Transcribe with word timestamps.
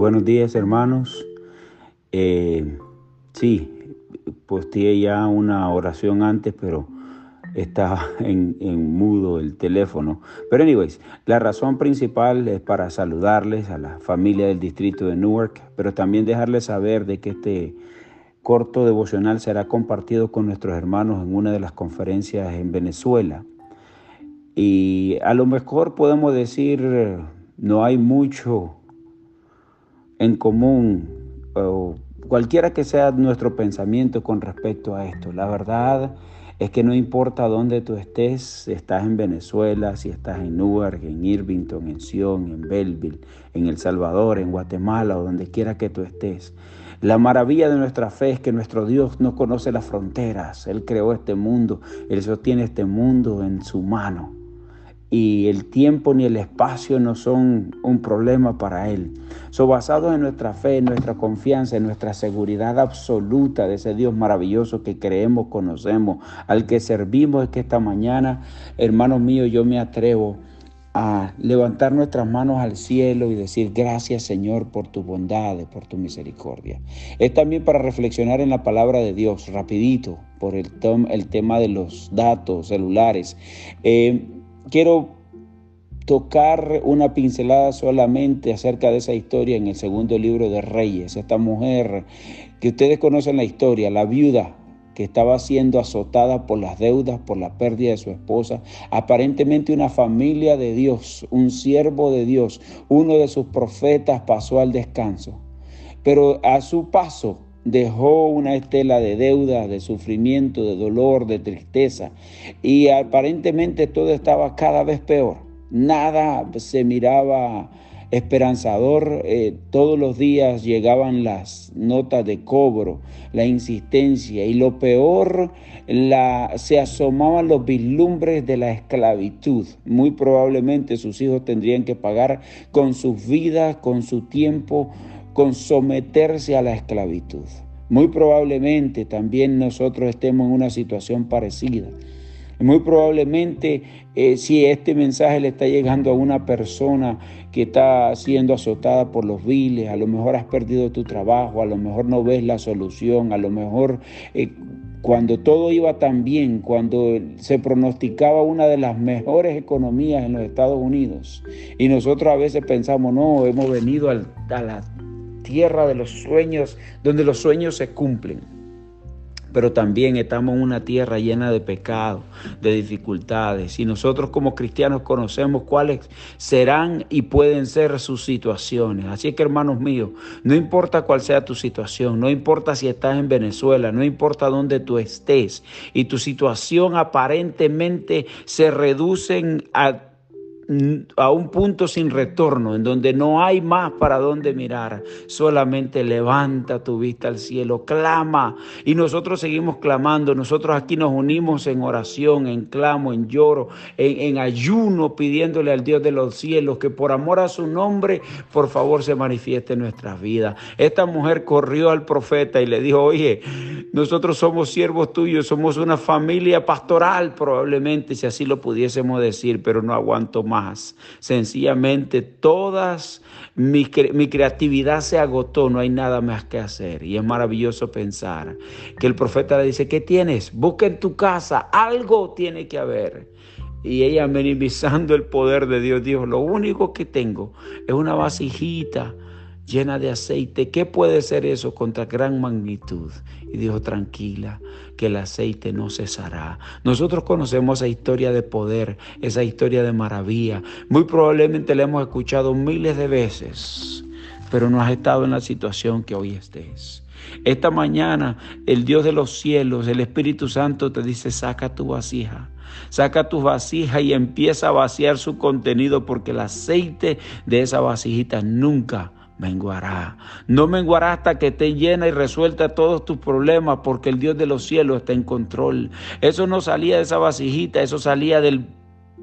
Buenos 0.00 0.24
días 0.24 0.54
hermanos. 0.54 1.26
Eh, 2.10 2.78
sí, 3.34 3.94
posteé 4.46 4.98
ya 4.98 5.26
una 5.26 5.68
oración 5.68 6.22
antes, 6.22 6.54
pero 6.58 6.88
está 7.54 7.98
en, 8.18 8.56
en, 8.60 8.94
mudo 8.96 9.38
el 9.38 9.58
teléfono. 9.58 10.22
Pero 10.50 10.62
anyways, 10.62 11.02
la 11.26 11.38
razón 11.38 11.76
principal 11.76 12.48
es 12.48 12.62
para 12.62 12.88
saludarles 12.88 13.68
a 13.68 13.76
la 13.76 13.98
familia 13.98 14.46
del 14.46 14.58
distrito 14.58 15.04
de 15.04 15.16
Newark, 15.16 15.60
pero 15.76 15.92
también 15.92 16.24
dejarles 16.24 16.64
saber 16.64 17.04
de 17.04 17.20
que 17.20 17.30
este 17.30 17.74
corto 18.42 18.86
devocional 18.86 19.38
será 19.38 19.68
compartido 19.68 20.32
con 20.32 20.46
nuestros 20.46 20.78
hermanos 20.78 21.22
en 21.22 21.34
una 21.34 21.52
de 21.52 21.60
las 21.60 21.72
conferencias 21.72 22.54
en 22.54 22.72
Venezuela. 22.72 23.44
Y 24.54 25.18
a 25.22 25.34
lo 25.34 25.44
mejor 25.44 25.94
podemos 25.94 26.32
decir, 26.32 27.18
no 27.58 27.84
hay 27.84 27.98
mucho 27.98 28.79
en 30.20 30.36
común, 30.36 31.08
o 31.54 31.96
cualquiera 32.28 32.74
que 32.74 32.84
sea 32.84 33.10
nuestro 33.10 33.56
pensamiento 33.56 34.22
con 34.22 34.42
respecto 34.42 34.94
a 34.94 35.06
esto. 35.06 35.32
La 35.32 35.46
verdad 35.46 36.14
es 36.58 36.70
que 36.70 36.84
no 36.84 36.94
importa 36.94 37.48
dónde 37.48 37.80
tú 37.80 37.94
estés, 37.94 38.42
si 38.42 38.72
estás 38.72 39.02
en 39.04 39.16
Venezuela, 39.16 39.96
si 39.96 40.10
estás 40.10 40.40
en 40.40 40.58
Newark, 40.58 41.02
en 41.04 41.24
Irvington, 41.24 41.88
en 41.88 42.00
Sion, 42.00 42.50
en 42.50 42.60
Belleville, 42.68 43.20
en 43.54 43.66
El 43.66 43.78
Salvador, 43.78 44.38
en 44.38 44.52
Guatemala 44.52 45.18
o 45.18 45.24
donde 45.24 45.50
quiera 45.50 45.78
que 45.78 45.88
tú 45.88 46.02
estés. 46.02 46.52
La 47.00 47.16
maravilla 47.16 47.70
de 47.70 47.78
nuestra 47.78 48.10
fe 48.10 48.28
es 48.28 48.40
que 48.40 48.52
nuestro 48.52 48.84
Dios 48.84 49.20
no 49.20 49.34
conoce 49.34 49.72
las 49.72 49.86
fronteras. 49.86 50.66
Él 50.66 50.84
creó 50.84 51.14
este 51.14 51.34
mundo, 51.34 51.80
Él 52.10 52.22
sostiene 52.22 52.64
este 52.64 52.84
mundo 52.84 53.42
en 53.42 53.64
su 53.64 53.80
mano 53.80 54.39
y 55.10 55.48
el 55.48 55.64
tiempo 55.64 56.14
ni 56.14 56.24
el 56.24 56.36
espacio 56.36 57.00
no 57.00 57.16
son 57.16 57.76
un 57.82 58.00
problema 58.00 58.58
para 58.58 58.88
Él. 58.90 59.12
Son 59.50 59.68
basados 59.68 60.14
en 60.14 60.20
nuestra 60.20 60.54
fe, 60.54 60.76
en 60.76 60.84
nuestra 60.84 61.14
confianza, 61.14 61.76
en 61.76 61.82
nuestra 61.82 62.14
seguridad 62.14 62.78
absoluta 62.78 63.66
de 63.66 63.74
ese 63.74 63.94
Dios 63.94 64.14
maravilloso 64.14 64.84
que 64.84 64.98
creemos, 64.98 65.48
conocemos, 65.48 66.24
al 66.46 66.66
que 66.66 66.78
servimos. 66.78 67.44
Es 67.44 67.50
que 67.50 67.60
esta 67.60 67.80
mañana, 67.80 68.42
hermanos 68.78 69.20
míos, 69.20 69.50
yo 69.50 69.64
me 69.64 69.80
atrevo 69.80 70.38
a 70.92 71.32
levantar 71.38 71.92
nuestras 71.92 72.26
manos 72.26 72.58
al 72.58 72.76
cielo 72.76 73.30
y 73.30 73.36
decir 73.36 73.70
gracias 73.72 74.24
Señor 74.24 74.72
por 74.72 74.88
tu 74.88 75.04
bondad, 75.04 75.56
por 75.72 75.86
tu 75.86 75.96
misericordia. 75.96 76.80
Es 77.18 77.32
también 77.32 77.64
para 77.64 77.78
reflexionar 77.78 78.40
en 78.40 78.50
la 78.50 78.62
palabra 78.64 78.98
de 78.98 79.12
Dios, 79.12 79.48
rapidito, 79.52 80.18
por 80.40 80.54
el, 80.54 80.70
el 81.10 81.28
tema 81.28 81.58
de 81.58 81.68
los 81.68 82.10
datos 82.12 82.68
celulares. 82.68 83.36
Eh, 83.84 84.39
quiero 84.68 85.20
tocar 86.06 86.80
una 86.84 87.14
pincelada 87.14 87.72
solamente 87.72 88.52
acerca 88.52 88.90
de 88.90 88.96
esa 88.96 89.14
historia 89.14 89.56
en 89.56 89.68
el 89.68 89.76
segundo 89.76 90.18
libro 90.18 90.50
de 90.50 90.60
Reyes. 90.60 91.16
Esta 91.16 91.38
mujer 91.38 92.04
que 92.60 92.68
ustedes 92.68 92.98
conocen 92.98 93.36
la 93.36 93.44
historia, 93.44 93.90
la 93.90 94.04
viuda 94.04 94.56
que 94.94 95.04
estaba 95.04 95.38
siendo 95.38 95.78
azotada 95.78 96.46
por 96.46 96.58
las 96.58 96.78
deudas, 96.78 97.20
por 97.20 97.36
la 97.36 97.56
pérdida 97.56 97.92
de 97.92 97.96
su 97.96 98.10
esposa, 98.10 98.60
aparentemente 98.90 99.72
una 99.72 99.88
familia 99.88 100.56
de 100.56 100.74
Dios, 100.74 101.26
un 101.30 101.50
siervo 101.50 102.10
de 102.10 102.26
Dios, 102.26 102.60
uno 102.88 103.14
de 103.14 103.28
sus 103.28 103.46
profetas 103.46 104.22
pasó 104.22 104.58
al 104.58 104.72
descanso. 104.72 105.38
Pero 106.02 106.40
a 106.42 106.60
su 106.60 106.90
paso 106.90 107.38
dejó 107.64 108.28
una 108.28 108.54
estela 108.54 109.00
de 109.00 109.16
deuda, 109.16 109.68
de 109.68 109.80
sufrimiento, 109.80 110.64
de 110.64 110.76
dolor, 110.76 111.26
de 111.26 111.38
tristeza. 111.38 112.10
Y 112.62 112.88
aparentemente 112.88 113.86
todo 113.86 114.12
estaba 114.12 114.56
cada 114.56 114.84
vez 114.84 115.00
peor. 115.00 115.38
Nada 115.70 116.48
se 116.56 116.84
miraba 116.84 117.70
esperanzador. 118.10 119.22
Eh, 119.24 119.54
todos 119.70 119.98
los 119.98 120.18
días 120.18 120.64
llegaban 120.64 121.24
las 121.24 121.72
notas 121.74 122.24
de 122.24 122.42
cobro, 122.42 123.00
la 123.32 123.44
insistencia 123.44 124.44
y 124.44 124.54
lo 124.54 124.78
peor, 124.78 125.52
se 126.56 126.78
asomaban 126.78 127.48
los 127.48 127.64
vislumbres 127.64 128.46
de 128.46 128.56
la 128.56 128.70
esclavitud. 128.72 129.66
Muy 129.84 130.12
probablemente 130.12 130.96
sus 130.96 131.20
hijos 131.20 131.44
tendrían 131.44 131.84
que 131.84 131.96
pagar 131.96 132.40
con 132.70 132.94
sus 132.94 133.26
vidas, 133.26 133.76
con 133.76 134.02
su 134.02 134.22
tiempo, 134.22 134.90
con 135.32 135.54
someterse 135.54 136.56
a 136.56 136.62
la 136.62 136.74
esclavitud. 136.74 137.44
Muy 137.88 138.08
probablemente 138.08 139.04
también 139.04 139.58
nosotros 139.58 140.08
estemos 140.10 140.46
en 140.46 140.52
una 140.52 140.70
situación 140.70 141.24
parecida. 141.24 141.88
Muy 142.60 142.80
probablemente 142.80 143.82
eh, 144.14 144.36
si 144.36 144.66
este 144.66 144.94
mensaje 144.94 145.40
le 145.40 145.48
está 145.48 145.66
llegando 145.66 146.10
a 146.10 146.14
una 146.14 146.44
persona 146.44 147.18
que 147.52 147.62
está 147.62 148.14
siendo 148.14 148.52
azotada 148.54 149.10
por 149.10 149.24
los 149.24 149.44
viles, 149.44 149.88
a 149.88 149.96
lo 149.96 150.06
mejor 150.06 150.36
has 150.36 150.44
perdido 150.44 150.92
tu 150.92 151.02
trabajo, 151.02 151.62
a 151.62 151.66
lo 151.66 151.76
mejor 151.76 152.04
no 152.04 152.22
ves 152.22 152.44
la 152.44 152.58
solución, 152.58 153.32
a 153.32 153.38
lo 153.38 153.48
mejor 153.50 154.00
eh, 154.34 154.52
cuando 155.00 155.40
todo 155.40 155.72
iba 155.72 155.98
tan 155.98 156.22
bien, 156.22 156.60
cuando 156.60 157.18
se 157.36 157.58
pronosticaba 157.58 158.42
una 158.42 158.66
de 158.66 158.76
las 158.76 158.98
mejores 158.98 159.56
economías 159.56 160.24
en 160.24 160.34
los 160.34 160.42
Estados 160.42 160.78
Unidos, 160.78 161.42
y 161.78 161.88
nosotros 161.88 162.32
a 162.32 162.36
veces 162.36 162.62
pensamos, 162.66 163.14
no, 163.14 163.46
hemos 163.46 163.70
venido 163.70 164.10
a 164.10 164.14
la 164.60 164.82
tierra 165.42 165.86
de 165.86 165.94
los 165.94 166.10
sueños, 166.10 166.76
donde 167.02 167.24
los 167.24 167.38
sueños 167.38 167.76
se 167.76 167.90
cumplen. 167.90 168.40
Pero 169.52 169.72
también 169.72 170.16
estamos 170.16 170.54
en 170.54 170.62
una 170.62 170.84
tierra 170.84 171.18
llena 171.18 171.50
de 171.50 171.60
pecado, 171.60 172.22
de 172.60 172.72
dificultades. 172.72 173.80
Y 173.80 173.84
nosotros 173.84 174.30
como 174.30 174.54
cristianos 174.54 175.02
conocemos 175.02 175.64
cuáles 175.64 176.08
serán 176.36 177.04
y 177.08 177.22
pueden 177.22 177.66
ser 177.66 177.98
sus 177.98 178.24
situaciones. 178.24 179.06
Así 179.06 179.32
que 179.32 179.42
hermanos 179.42 179.80
míos, 179.80 180.10
no 180.44 180.54
importa 180.54 181.02
cuál 181.02 181.20
sea 181.20 181.44
tu 181.44 181.56
situación, 181.56 182.20
no 182.20 182.30
importa 182.30 182.76
si 182.76 182.86
estás 182.86 183.18
en 183.18 183.28
Venezuela, 183.28 183.90
no 183.90 184.04
importa 184.04 184.46
dónde 184.46 184.78
tú 184.78 184.98
estés 184.98 185.64
y 185.92 186.04
tu 186.04 186.18
situación 186.18 186.96
aparentemente 186.96 188.26
se 188.44 188.70
reduce 188.70 189.64
a 189.72 190.09
a 191.16 191.30
un 191.30 191.50
punto 191.50 191.88
sin 191.88 192.10
retorno, 192.10 192.76
en 192.76 192.84
donde 192.84 193.12
no 193.12 193.42
hay 193.42 193.60
más 193.60 193.92
para 193.92 194.18
dónde 194.18 194.52
mirar. 194.52 195.02
Solamente 195.26 196.04
levanta 196.04 196.84
tu 196.84 196.98
vista 196.98 197.28
al 197.28 197.38
cielo, 197.38 197.84
clama. 197.84 198.56
Y 198.84 198.94
nosotros 198.94 199.40
seguimos 199.40 199.78
clamando. 199.78 200.34
Nosotros 200.34 200.76
aquí 200.76 200.96
nos 200.96 201.10
unimos 201.12 201.66
en 201.66 201.82
oración, 201.82 202.46
en 202.46 202.66
clamo, 202.66 203.12
en 203.12 203.26
lloro, 203.28 203.68
en, 203.96 204.20
en 204.20 204.38
ayuno, 204.38 205.16
pidiéndole 205.16 205.72
al 205.72 205.82
Dios 205.82 206.02
de 206.02 206.12
los 206.12 206.36
cielos 206.36 206.78
que 206.78 206.90
por 206.90 207.10
amor 207.10 207.40
a 207.40 207.48
su 207.48 207.66
nombre, 207.66 208.22
por 208.52 208.68
favor, 208.68 209.02
se 209.02 209.14
manifieste 209.14 209.72
en 209.72 209.80
nuestras 209.80 210.20
vidas. 210.20 210.56
Esta 210.78 211.04
mujer 211.04 211.44
corrió 211.44 211.90
al 211.90 212.04
profeta 212.04 212.60
y 212.60 212.66
le 212.66 212.80
dijo, 212.80 213.02
oye, 213.02 213.40
nosotros 213.92 214.38
somos 214.38 214.70
siervos 214.70 215.12
tuyos, 215.12 215.48
somos 215.48 215.76
una 215.78 215.96
familia 215.96 216.64
pastoral, 216.64 217.34
probablemente, 217.34 218.14
si 218.14 218.26
así 218.26 218.44
lo 218.44 218.60
pudiésemos 218.60 219.20
decir, 219.20 219.62
pero 219.62 219.82
no 219.82 219.94
aguanto 219.94 220.42
más 220.44 220.59
Sencillamente 221.18 222.22
todas 222.22 223.22
mi, 223.54 223.90
mi, 224.12 224.28
creatividad 224.28 225.00
se 225.00 225.18
agotó, 225.18 225.70
no 225.70 225.78
hay 225.80 225.88
nada 225.88 226.20
más 226.20 226.44
que 226.44 226.58
hacer. 226.58 227.02
Y 227.02 227.16
es 227.16 227.24
maravilloso 227.24 227.90
pensar 227.90 228.56
que 228.98 229.06
el 229.06 229.14
profeta 229.14 229.58
le 229.58 229.64
dice, 229.64 229.88
¿qué 229.88 230.00
tienes? 230.00 230.52
Busca 230.52 230.86
en 230.86 231.00
tu 231.00 231.16
casa, 231.16 231.58
algo 231.72 232.34
tiene 232.34 232.68
que 232.68 232.78
haber. 232.78 233.28
Y 233.82 234.02
ella 234.02 234.26
minimizando 234.26 235.14
el 235.14 235.24
poder 235.24 235.66
de 235.66 235.80
Dios, 235.80 236.02
dijo, 236.02 236.26
lo 236.26 236.38
único 236.38 236.92
que 236.92 237.06
tengo 237.06 237.52
es 237.86 237.94
una 237.94 238.14
vasijita 238.14 239.14
llena 239.70 239.98
de 239.98 240.10
aceite. 240.10 240.70
¿Qué 240.70 240.84
puede 240.84 241.22
ser 241.22 241.46
eso 241.46 241.74
contra 241.74 242.06
gran 242.06 242.40
magnitud? 242.40 243.10
Y 243.52 243.56
dijo, 243.56 243.80
tranquila, 243.80 244.60
que 244.96 245.06
el 245.06 245.16
aceite 245.16 245.72
no 245.72 245.88
cesará. 245.88 246.58
Nosotros 246.84 247.24
conocemos 247.24 247.78
esa 247.78 247.88
historia 247.88 248.32
de 248.32 248.42
poder, 248.42 248.98
esa 249.22 249.42
historia 249.42 249.82
de 249.82 249.92
maravilla. 249.92 250.62
Muy 250.88 251.04
probablemente 251.04 251.74
la 251.74 251.84
hemos 251.84 252.02
escuchado 252.02 252.52
miles 252.54 252.96
de 252.96 253.08
veces, 253.08 254.04
pero 254.50 254.68
no 254.68 254.80
has 254.80 254.90
estado 254.90 255.24
en 255.24 255.30
la 255.30 255.40
situación 255.40 256.02
que 256.02 256.14
hoy 256.14 256.32
estés. 256.32 257.02
Esta 257.44 257.70
mañana 257.70 258.36
el 258.66 258.84
Dios 258.84 259.04
de 259.04 259.12
los 259.12 259.38
cielos, 259.38 259.86
el 259.86 260.00
Espíritu 260.00 260.48
Santo 260.48 260.90
te 260.90 261.02
dice, 261.02 261.30
saca 261.30 261.74
tu 261.74 261.86
vasija. 261.86 262.50
Saca 262.88 263.28
tu 263.28 263.42
vasija 263.42 264.00
y 264.00 264.12
empieza 264.12 264.68
a 264.68 264.72
vaciar 264.72 265.18
su 265.18 265.38
contenido 265.38 266.06
porque 266.06 266.30
el 266.30 266.40
aceite 266.40 267.18
de 267.46 267.62
esa 267.62 267.80
vasijita 267.80 268.42
nunca 268.42 269.12
menguará. 269.40 270.18
No 270.46 270.66
menguará 270.66 271.14
hasta 271.14 271.38
que 271.38 271.48
esté 271.48 271.74
llena 271.74 272.06
y 272.06 272.10
resuelta 272.10 272.74
todos 272.74 273.04
tus 273.04 273.16
problemas 273.16 273.78
porque 273.82 274.10
el 274.10 274.18
Dios 274.18 274.36
de 274.36 274.46
los 274.46 274.64
cielos 274.64 274.98
está 274.98 275.14
en 275.14 275.22
control. 275.22 275.90
Eso 276.20 276.46
no 276.46 276.60
salía 276.60 276.96
de 276.96 277.02
esa 277.02 277.16
vasijita, 277.16 277.80
eso 277.80 277.98
salía 277.98 278.42
del 278.42 278.66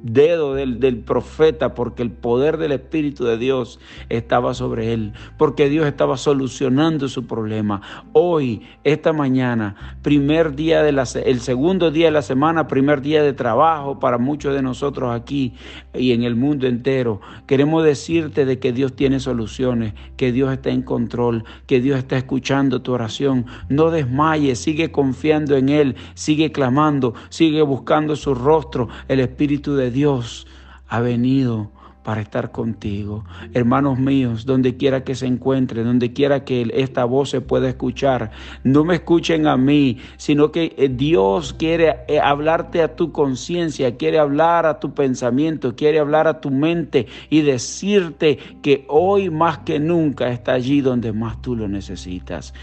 dedo 0.04 0.54
del, 0.56 0.98
profeta 1.00 1.74
porque 1.74 2.04
el 2.04 2.12
poder 2.12 2.58
del 2.58 2.72
Espíritu 2.72 3.26
de 3.26 3.38
Dios 3.38 3.80
estaba 4.10 4.54
sobre 4.54 4.94
él, 4.94 5.14
porque 5.38 5.70
Dios 5.70 5.86
estaba 5.86 6.18
solucionando 6.18 7.08
su 7.08 7.28
problema. 7.28 7.82
Hoy, 8.14 8.62
esta 8.84 9.14
mañana, 9.14 9.98
primer 10.02 10.56
día 10.56 10.84
de 10.84 10.92
la, 10.92 11.04
el 11.26 11.40
segundo 11.42 11.92
día 11.92 12.08
de 12.08 12.12
la 12.12 12.22
semana, 12.22 12.68
primer 12.68 13.02
día 13.02 13.24
de 13.24 13.34
trabajo 13.34 14.00
para 14.00 14.18
muchos 14.18 14.54
de 14.54 14.62
nosotros 14.62 15.14
aquí 15.14 15.54
y 15.94 16.12
en 16.12 16.24
el 16.24 16.36
mundo 16.36 16.68
entero, 16.68 17.22
queremos 17.46 17.84
decirte 17.84 18.46
de 18.46 18.60
que 18.60 18.74
Dios 18.74 18.96
tiene 18.96 19.20
soluciones, 19.20 19.94
que 20.16 20.32
Dios 20.32 20.52
está 20.52 20.70
en 20.70 20.82
control, 20.82 21.44
que 21.66 21.82
Dios 21.82 21.98
está 21.98 22.18
escuchando 22.18 22.82
tu 22.82 22.94
oración. 22.94 23.46
No 23.70 23.92
desmayes, 23.92 24.60
sigue 24.60 24.92
confiando 24.92 25.56
en 25.56 25.70
Él, 25.70 25.96
sigue 26.14 26.52
clamando, 26.52 27.14
sigue 27.30 27.62
buscando 27.62 28.16
su 28.16 28.36
rostro. 28.36 28.90
El 29.08 29.20
Espíritu 29.20 29.76
de 29.76 29.87
Dios 29.92 30.48
ha 30.88 31.00
venido 31.00 31.72
para 32.08 32.22
estar 32.22 32.52
contigo. 32.52 33.26
Hermanos 33.54 34.00
míos, 34.00 34.46
donde 34.46 34.78
quiera 34.78 35.04
que 35.04 35.14
se 35.14 35.26
encuentre, 35.26 35.84
donde 35.84 36.14
quiera 36.14 36.46
que 36.46 36.72
esta 36.74 37.04
voz 37.04 37.32
se 37.32 37.42
pueda 37.42 37.68
escuchar, 37.68 38.32
no 38.64 38.86
me 38.86 38.96
escuchen 38.96 39.46
a 39.46 39.58
mí, 39.58 39.98
sino 40.16 40.54
que 40.54 40.74
eh, 40.78 40.88
Dios 40.88 41.54
quiere 41.54 41.98
eh, 42.08 42.22
hablarte 42.22 42.82
a 42.82 42.96
tu 42.96 43.12
conciencia, 43.12 43.98
quiere 43.98 44.20
hablar 44.20 44.66
a 44.66 44.80
tu 44.80 44.94
pensamiento, 44.94 45.76
quiere 45.76 46.00
hablar 46.00 46.30
a 46.30 46.40
tu 46.40 46.50
mente 46.50 47.08
y 47.30 47.42
decirte 47.42 48.40
que 48.62 48.86
hoy 48.88 49.30
más 49.30 49.58
que 49.58 49.78
nunca 49.78 50.30
está 50.30 50.54
allí 50.54 50.80
donde 50.80 51.12
más 51.12 51.42
tú 51.42 51.58
lo 51.58 51.68
necesitas, 51.68 52.54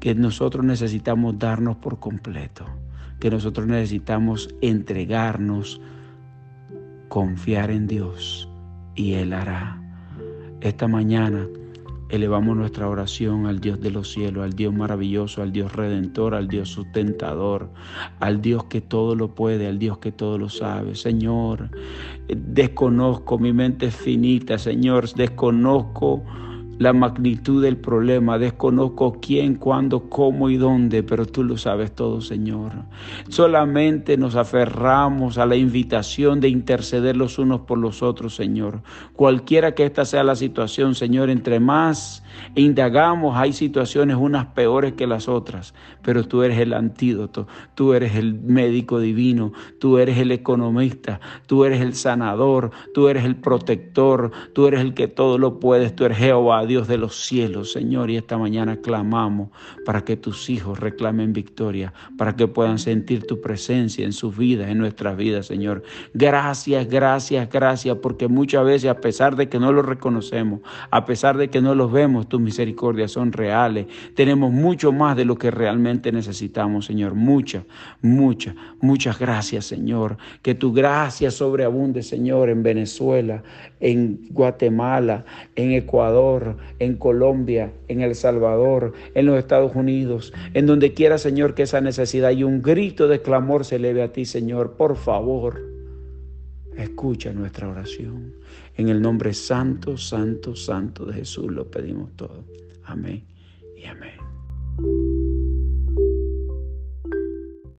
que 0.00 0.16
nosotros 0.16 0.64
necesitamos 0.64 1.38
darnos 1.38 1.76
por 1.76 2.00
completo, 2.00 2.64
que 3.20 3.30
nosotros 3.30 3.68
necesitamos 3.68 4.48
entregarnos 4.60 5.80
confiar 7.12 7.70
en 7.70 7.86
Dios 7.86 8.48
y 8.94 9.12
Él 9.12 9.34
hará. 9.34 9.78
Esta 10.62 10.88
mañana 10.88 11.46
elevamos 12.08 12.56
nuestra 12.56 12.88
oración 12.88 13.44
al 13.44 13.60
Dios 13.60 13.78
de 13.82 13.90
los 13.90 14.10
cielos, 14.10 14.42
al 14.42 14.54
Dios 14.54 14.72
maravilloso, 14.72 15.42
al 15.42 15.52
Dios 15.52 15.74
redentor, 15.74 16.34
al 16.34 16.48
Dios 16.48 16.70
sustentador, 16.70 17.70
al 18.18 18.40
Dios 18.40 18.64
que 18.64 18.80
todo 18.80 19.14
lo 19.14 19.34
puede, 19.34 19.66
al 19.66 19.78
Dios 19.78 19.98
que 19.98 20.10
todo 20.10 20.38
lo 20.38 20.48
sabe. 20.48 20.94
Señor, 20.94 21.68
desconozco, 22.34 23.38
mi 23.38 23.52
mente 23.52 23.88
es 23.88 23.94
finita, 23.94 24.56
Señor, 24.56 25.12
desconozco 25.12 26.24
la 26.82 26.92
magnitud 26.92 27.62
del 27.62 27.76
problema. 27.76 28.38
Desconozco 28.38 29.18
quién, 29.20 29.54
cuándo, 29.54 30.08
cómo 30.08 30.50
y 30.50 30.56
dónde, 30.56 31.02
pero 31.02 31.26
tú 31.26 31.44
lo 31.44 31.56
sabes 31.56 31.94
todo, 31.94 32.20
Señor. 32.20 32.72
Solamente 33.28 34.16
nos 34.16 34.34
aferramos 34.34 35.38
a 35.38 35.46
la 35.46 35.56
invitación 35.56 36.40
de 36.40 36.48
interceder 36.48 37.16
los 37.16 37.38
unos 37.38 37.60
por 37.60 37.78
los 37.78 38.02
otros, 38.02 38.34
Señor. 38.34 38.82
Cualquiera 39.14 39.74
que 39.74 39.84
esta 39.84 40.04
sea 40.04 40.24
la 40.24 40.34
situación, 40.34 40.94
Señor, 40.94 41.30
entre 41.30 41.60
más 41.60 42.24
indagamos, 42.54 43.36
hay 43.36 43.52
situaciones 43.52 44.16
unas 44.18 44.46
peores 44.46 44.94
que 44.94 45.06
las 45.06 45.28
otras, 45.28 45.74
pero 46.02 46.24
tú 46.24 46.42
eres 46.42 46.58
el 46.58 46.74
antídoto, 46.74 47.46
tú 47.74 47.94
eres 47.94 48.16
el 48.16 48.34
médico 48.34 48.98
divino, 48.98 49.52
tú 49.78 49.98
eres 49.98 50.18
el 50.18 50.32
economista, 50.32 51.20
tú 51.46 51.64
eres 51.64 51.80
el 51.80 51.94
sanador, 51.94 52.70
tú 52.92 53.08
eres 53.08 53.24
el 53.24 53.36
protector, 53.36 54.32
tú 54.52 54.66
eres 54.66 54.80
el 54.80 54.94
que 54.94 55.08
todo 55.08 55.38
lo 55.38 55.60
puedes, 55.60 55.94
tú 55.94 56.04
eres 56.04 56.18
Jehová, 56.18 56.66
Dios 56.72 56.88
de 56.88 56.96
los 56.96 57.26
cielos, 57.26 57.70
Señor, 57.70 58.10
y 58.10 58.16
esta 58.16 58.38
mañana 58.38 58.78
clamamos 58.78 59.50
para 59.84 60.06
que 60.06 60.16
tus 60.16 60.48
hijos 60.48 60.80
reclamen 60.80 61.34
victoria, 61.34 61.92
para 62.16 62.34
que 62.34 62.48
puedan 62.48 62.78
sentir 62.78 63.26
tu 63.26 63.42
presencia 63.42 64.06
en 64.06 64.14
sus 64.14 64.34
vidas, 64.34 64.70
en 64.70 64.78
nuestras 64.78 65.14
vidas, 65.18 65.44
Señor. 65.44 65.82
Gracias, 66.14 66.88
gracias, 66.88 67.50
gracias, 67.50 67.98
porque 67.98 68.26
muchas 68.26 68.64
veces 68.64 68.88
a 68.88 69.02
pesar 69.02 69.36
de 69.36 69.50
que 69.50 69.58
no 69.58 69.70
los 69.70 69.84
reconocemos, 69.84 70.60
a 70.90 71.04
pesar 71.04 71.36
de 71.36 71.50
que 71.50 71.60
no 71.60 71.74
los 71.74 71.92
vemos, 71.92 72.26
tus 72.26 72.40
misericordias 72.40 73.10
son 73.10 73.32
reales. 73.32 73.86
Tenemos 74.14 74.50
mucho 74.50 74.92
más 74.92 75.14
de 75.14 75.26
lo 75.26 75.36
que 75.36 75.50
realmente 75.50 76.10
necesitamos, 76.10 76.86
Señor. 76.86 77.12
Muchas, 77.12 77.64
muchas, 78.00 78.54
muchas 78.80 79.18
gracias, 79.18 79.66
Señor. 79.66 80.16
Que 80.40 80.54
tu 80.54 80.72
gracia 80.72 81.30
sobreabunde, 81.30 82.02
Señor, 82.02 82.48
en 82.48 82.62
Venezuela, 82.62 83.42
en 83.78 84.26
Guatemala, 84.30 85.26
en 85.54 85.72
Ecuador, 85.72 86.56
en 86.78 86.96
Colombia, 86.96 87.72
en 87.88 88.00
El 88.00 88.14
Salvador, 88.14 88.92
en 89.14 89.26
los 89.26 89.38
Estados 89.38 89.74
Unidos, 89.74 90.32
en 90.54 90.66
donde 90.66 90.94
quiera, 90.94 91.18
Señor, 91.18 91.54
que 91.54 91.62
esa 91.62 91.80
necesidad 91.80 92.30
y 92.30 92.44
un 92.44 92.62
grito 92.62 93.08
de 93.08 93.22
clamor 93.22 93.64
se 93.64 93.76
eleve 93.76 94.02
a 94.02 94.12
ti, 94.12 94.24
Señor. 94.24 94.72
Por 94.72 94.96
favor, 94.96 95.60
escucha 96.76 97.32
nuestra 97.32 97.68
oración. 97.68 98.34
En 98.76 98.88
el 98.88 99.02
nombre 99.02 99.34
santo, 99.34 99.96
santo, 99.96 100.56
santo 100.56 101.04
de 101.04 101.14
Jesús 101.14 101.52
lo 101.52 101.70
pedimos 101.70 102.12
todo. 102.16 102.44
Amén 102.84 103.24
y 103.76 103.84
amén. 103.84 105.11